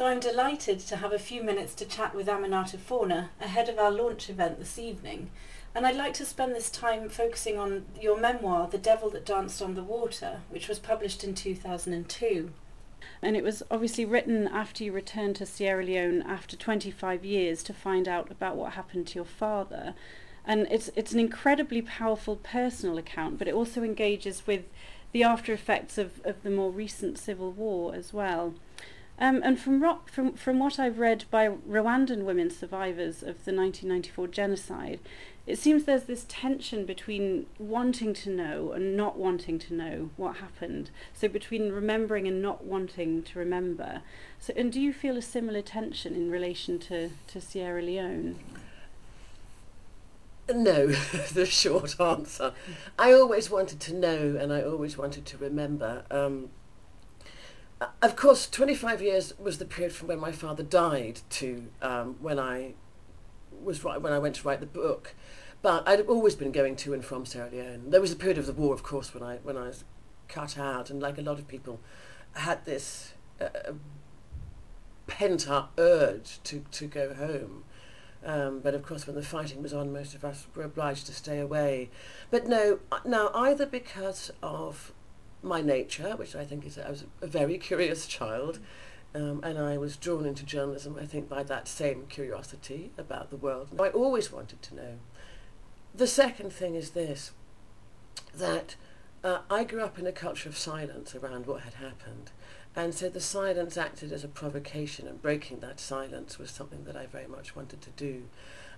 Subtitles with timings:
[0.00, 3.78] So I'm delighted to have a few minutes to chat with Aminatta Forna ahead of
[3.78, 5.30] our launch event this evening.
[5.74, 9.60] And I'd like to spend this time focusing on your memoir, The Devil That Danced
[9.60, 12.50] on the Water, which was published in 2002.
[13.20, 17.74] And it was obviously written after you returned to Sierra Leone after 25 years to
[17.74, 19.92] find out about what happened to your father.
[20.46, 24.64] And it's, it's an incredibly powerful personal account, but it also engages with
[25.12, 28.54] the after effects of, of the more recent civil war as well.
[29.20, 33.52] Um, and from, ro- from, from what I've read by Rwandan women survivors of the
[33.52, 34.98] 1994 genocide,
[35.46, 40.36] it seems there's this tension between wanting to know and not wanting to know what
[40.36, 40.90] happened.
[41.12, 44.00] So between remembering and not wanting to remember.
[44.38, 48.38] So, and do you feel a similar tension in relation to, to Sierra Leone?
[50.48, 50.86] No,
[51.32, 52.52] the short answer.
[52.98, 56.04] I always wanted to know and I always wanted to remember.
[56.10, 56.48] Um,
[58.02, 62.38] of course, 25 years was the period from when my father died to um, when
[62.38, 62.74] I
[63.62, 65.14] was right when I went to write the book.
[65.62, 67.90] But I'd always been going to and from Sierra Leone.
[67.90, 69.84] There was a period of the war, of course, when I when I was
[70.28, 71.80] cut out, and like a lot of people,
[72.34, 73.72] had this uh,
[75.06, 77.64] pent up urge to to go home.
[78.22, 81.12] Um, but of course, when the fighting was on, most of us were obliged to
[81.14, 81.88] stay away.
[82.30, 84.92] But no, now either because of
[85.42, 88.58] my nature, which I think is I was a very curious child,
[89.14, 93.36] um, and I was drawn into journalism, I think, by that same curiosity about the
[93.36, 93.68] world.
[93.80, 94.94] I always wanted to know.
[95.94, 97.32] The second thing is this,
[98.34, 98.76] that
[99.24, 102.30] uh, I grew up in a culture of silence around what had happened.
[102.76, 106.96] And so the silence acted as a provocation, and breaking that silence was something that
[106.96, 108.24] I very much wanted to do.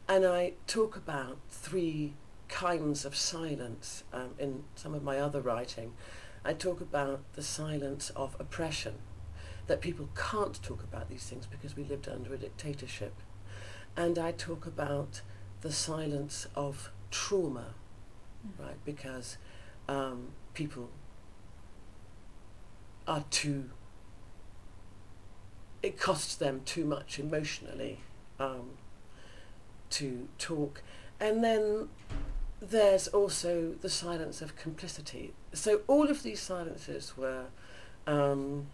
[0.09, 2.15] And I talk about three
[2.49, 5.93] kinds of silence um, in some of my other writing.
[6.45, 8.95] I talk about the silence of oppression,
[9.67, 13.15] that people can't talk about these things because we lived under a dictatorship.
[13.97, 15.21] And I talk about
[15.61, 17.75] the silence of trauma,
[18.47, 18.65] mm.
[18.65, 19.39] right, because
[19.89, 20.91] um, people
[23.07, 23.71] are too,
[25.83, 28.01] it costs them too much emotionally
[28.41, 28.71] um,
[29.91, 30.83] to talk.
[31.21, 31.89] And then
[32.63, 35.35] there's also the silence of complicity.
[35.53, 37.47] So all of these silences were
[38.07, 38.69] um,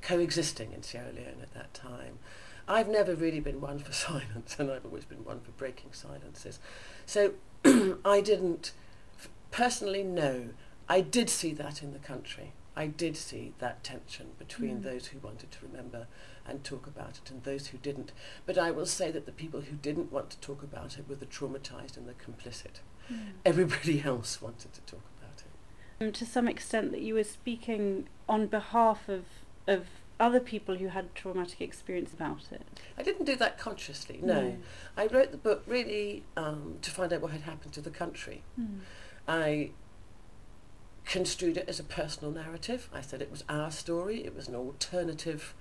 [0.00, 2.18] coexisting in Sierra Leone at that time.
[2.66, 6.58] I've never really been one for silence, and I've always been one for breaking silences.
[7.04, 7.34] So
[8.04, 8.72] I didn't
[9.50, 10.48] personally know.
[10.88, 12.52] I did see that in the country.
[12.74, 14.82] I did see that tension between mm.
[14.84, 16.06] those who wanted to remember
[16.46, 18.12] and talk about it and those who didn't.
[18.46, 21.14] But I will say that the people who didn't want to talk about it were
[21.14, 22.80] the traumatized and the complicit.
[23.10, 23.32] Mm.
[23.44, 26.04] Everybody else wanted to talk about it.
[26.04, 29.24] Um, to some extent, that you were speaking on behalf of
[29.66, 29.86] of
[30.18, 32.62] other people who had traumatic experience about it.
[32.96, 34.20] I didn't do that consciously.
[34.22, 34.56] No, no.
[34.96, 38.42] I wrote the book really um, to find out what had happened to the country.
[38.60, 38.80] Mm.
[39.26, 39.70] I
[41.04, 42.88] construed it as a personal narrative.
[42.94, 44.24] I said it was our story.
[44.24, 45.54] It was an alternative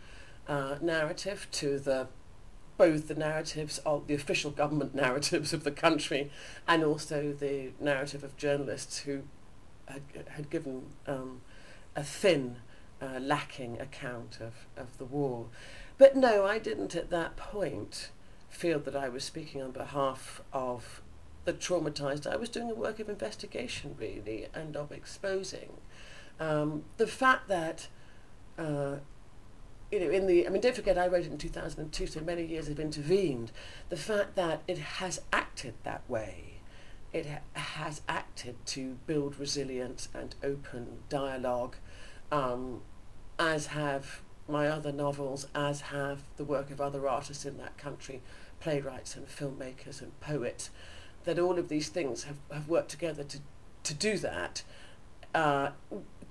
[0.47, 2.07] uh, narrative to the
[2.77, 6.31] both the narratives of the official government narratives of the country
[6.67, 9.21] and also the narrative of journalists who
[9.87, 11.41] had, had given um,
[11.95, 12.55] a thin,
[13.01, 15.45] uh, lacking account of, of the war.
[15.97, 18.09] But no, I didn't at that point
[18.49, 21.01] feel that I was speaking on behalf of
[21.45, 22.25] the traumatized.
[22.25, 25.73] I was doing a work of investigation, really, and of exposing.
[26.39, 27.87] Um, the fact that
[28.57, 28.97] uh,
[29.91, 32.45] you know, in the, I mean, don't forget I wrote it in 2002, so many
[32.45, 33.51] years have intervened.
[33.89, 36.61] The fact that it has acted that way,
[37.11, 41.75] it ha has acted to build resilience and open dialogue,
[42.31, 42.81] um,
[43.37, 48.21] as have my other novels, as have the work of other artists in that country,
[48.61, 50.69] playwrights and filmmakers and poets,
[51.25, 53.39] that all of these things have, have worked together to,
[53.83, 54.63] to do that,
[55.35, 55.71] uh,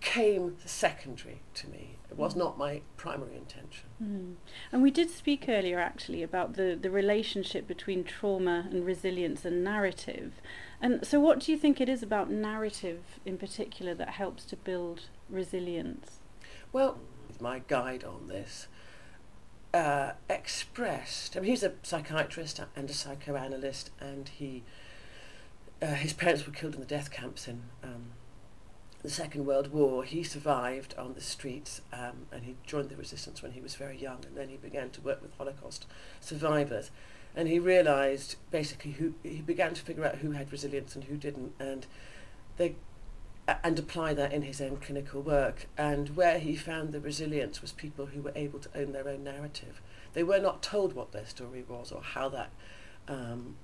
[0.00, 1.96] came secondary to me.
[2.10, 3.86] It was not my primary intention.
[4.02, 4.34] Mm.
[4.72, 9.62] And we did speak earlier actually about the, the relationship between trauma and resilience and
[9.62, 10.32] narrative.
[10.80, 14.56] And so, what do you think it is about narrative in particular that helps to
[14.56, 16.18] build resilience?
[16.72, 16.98] Well,
[17.38, 18.66] my guide on this
[19.72, 24.62] uh, expressed, I mean, he's a psychiatrist and a psychoanalyst, and he
[25.82, 28.12] uh, his parents were killed in the death camps in um,
[29.02, 33.42] the Second World War, he survived on the streets um, and he joined the resistance
[33.42, 35.86] when he was very young and then he began to work with Holocaust
[36.20, 36.91] survivors.
[37.34, 41.16] And he realised basically who he began to figure out who had resilience and who
[41.16, 41.52] didn't.
[41.58, 41.86] And
[42.56, 42.74] they,
[43.64, 45.66] and apply that in his own clinical work.
[45.78, 49.24] And where he found the resilience was people who were able to own their own
[49.24, 49.80] narrative.
[50.12, 52.50] They were not told what their story was or how that,
[53.08, 53.56] um,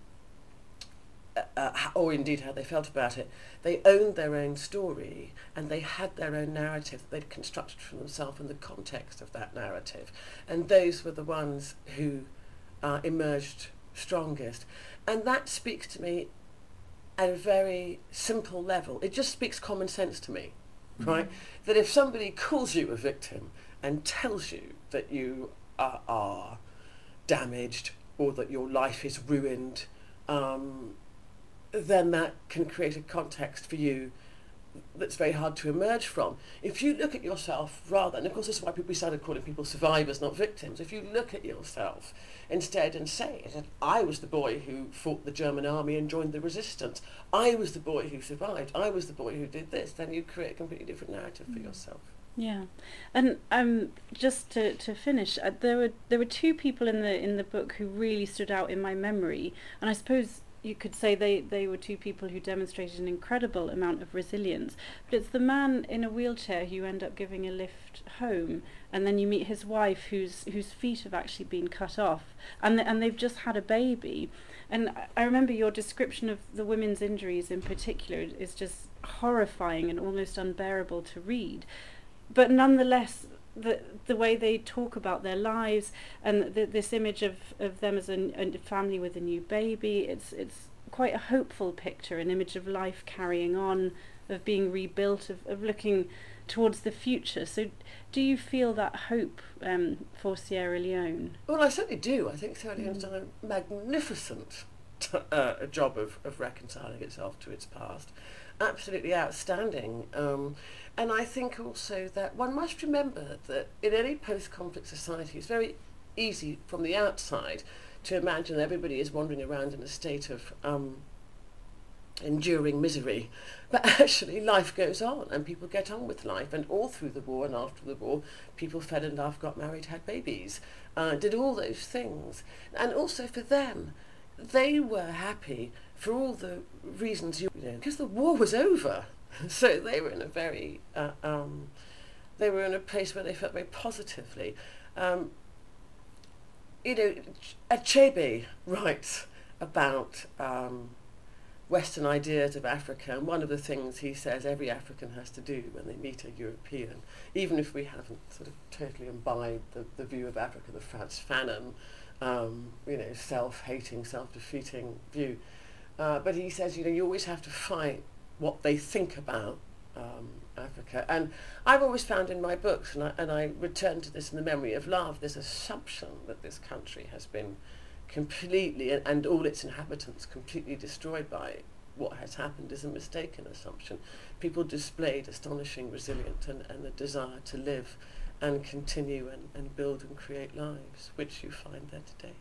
[1.36, 3.30] uh, uh, or indeed how they felt about it.
[3.62, 7.96] They owned their own story and they had their own narrative that they'd constructed for
[7.96, 10.12] themselves in the context of that narrative.
[10.48, 12.22] And those were the ones who
[12.82, 14.64] uh, emerged strongest.
[15.06, 16.28] And that speaks to me
[17.18, 19.00] at a very simple level.
[19.02, 20.52] It just speaks common sense to me,
[21.00, 21.28] right?
[21.64, 23.50] That if somebody calls you a victim
[23.82, 26.58] and tells you that you are, are
[27.26, 29.86] damaged or that your life is ruined,
[30.28, 30.94] um,
[31.72, 34.12] then that can create a context for you
[34.94, 36.36] that's very hard to emerge from.
[36.62, 39.42] If you look at yourself rather, and of course this is why people started calling
[39.42, 40.80] people survivors, not victims.
[40.80, 42.14] If you look at yourself
[42.48, 46.32] instead and say that I was the boy who fought the German army and joined
[46.32, 47.02] the resistance,
[47.32, 50.22] I was the boy who survived, I was the boy who did this, then you
[50.22, 52.00] create a completely different narrative for yourself.
[52.38, 52.64] Yeah,
[53.14, 57.18] and um, just to, to finish, uh, there were there were two people in the
[57.18, 60.94] in the book who really stood out in my memory, and I suppose you could
[60.94, 64.76] say they, they were two people who demonstrated an incredible amount of resilience.
[65.08, 68.62] But it's the man in a wheelchair who you end up giving a lift home,
[68.92, 72.80] and then you meet his wife whose whose feet have actually been cut off, and
[72.80, 74.30] and they've just had a baby.
[74.68, 80.00] And I remember your description of the women's injuries in particular is just horrifying and
[80.00, 81.64] almost unbearable to read
[82.32, 85.92] but nonetheless the the way they talk about their lives
[86.22, 90.00] and the, this image of, of them as a, a family with a new baby
[90.00, 93.92] it's it's quite a hopeful picture an image of life carrying on
[94.28, 96.08] of being rebuilt of, of looking
[96.46, 97.46] towards the future.
[97.46, 97.70] So
[98.12, 101.36] do you feel that hope um, for Sierra Leone?
[101.46, 102.28] Well, I certainly do.
[102.28, 104.64] I think Sierra Leone's done a magnificent
[105.32, 108.10] uh, a job of, of reconciling itself to its past.
[108.60, 110.06] Absolutely outstanding.
[110.14, 110.56] Um,
[110.96, 115.76] and I think also that one must remember that in any post-conflict society, it's very
[116.16, 117.62] easy from the outside
[118.04, 120.96] to imagine everybody is wandering around in a state of um,
[122.22, 123.30] enduring misery.
[123.70, 126.52] But actually, life goes on and people get on with life.
[126.52, 128.22] And all through the war and after the war,
[128.56, 130.60] people fell in love, got married, had babies,
[130.96, 132.42] uh, did all those things.
[132.74, 133.92] And also for them,
[134.38, 139.06] they were happy for all the reasons you know, because the war was over.
[139.48, 141.68] So they were in a very, uh, um,
[142.38, 144.56] they were in a place where they felt very positively.
[144.96, 145.32] Um,
[146.82, 147.14] you know,
[147.70, 149.26] Achebe writes
[149.60, 150.90] about um,
[151.68, 155.40] Western ideas of Africa, and one of the things he says every African has to
[155.40, 157.02] do when they meet a European,
[157.34, 161.20] even if we haven't sort of totally imbibed the, the view of Africa, the Frantz
[161.28, 161.72] Fanon,
[162.20, 165.38] um, you know, self-hating, self-defeating view.
[165.98, 168.02] Uh, but he says, you know, you always have to fight
[168.38, 169.58] what they think about
[169.96, 171.04] um, Africa.
[171.08, 171.30] And
[171.64, 174.42] I've always found in my books, and I, and I return to this in the
[174.42, 177.56] memory of love, this assumption that this country has been
[178.08, 181.58] completely, and, and all its inhabitants completely destroyed by
[181.96, 183.98] what has happened is a mistaken assumption.
[184.38, 187.96] People displayed astonishing resilience and, and a desire to live
[188.40, 192.34] and continue and, and build and create lives, which you find there today.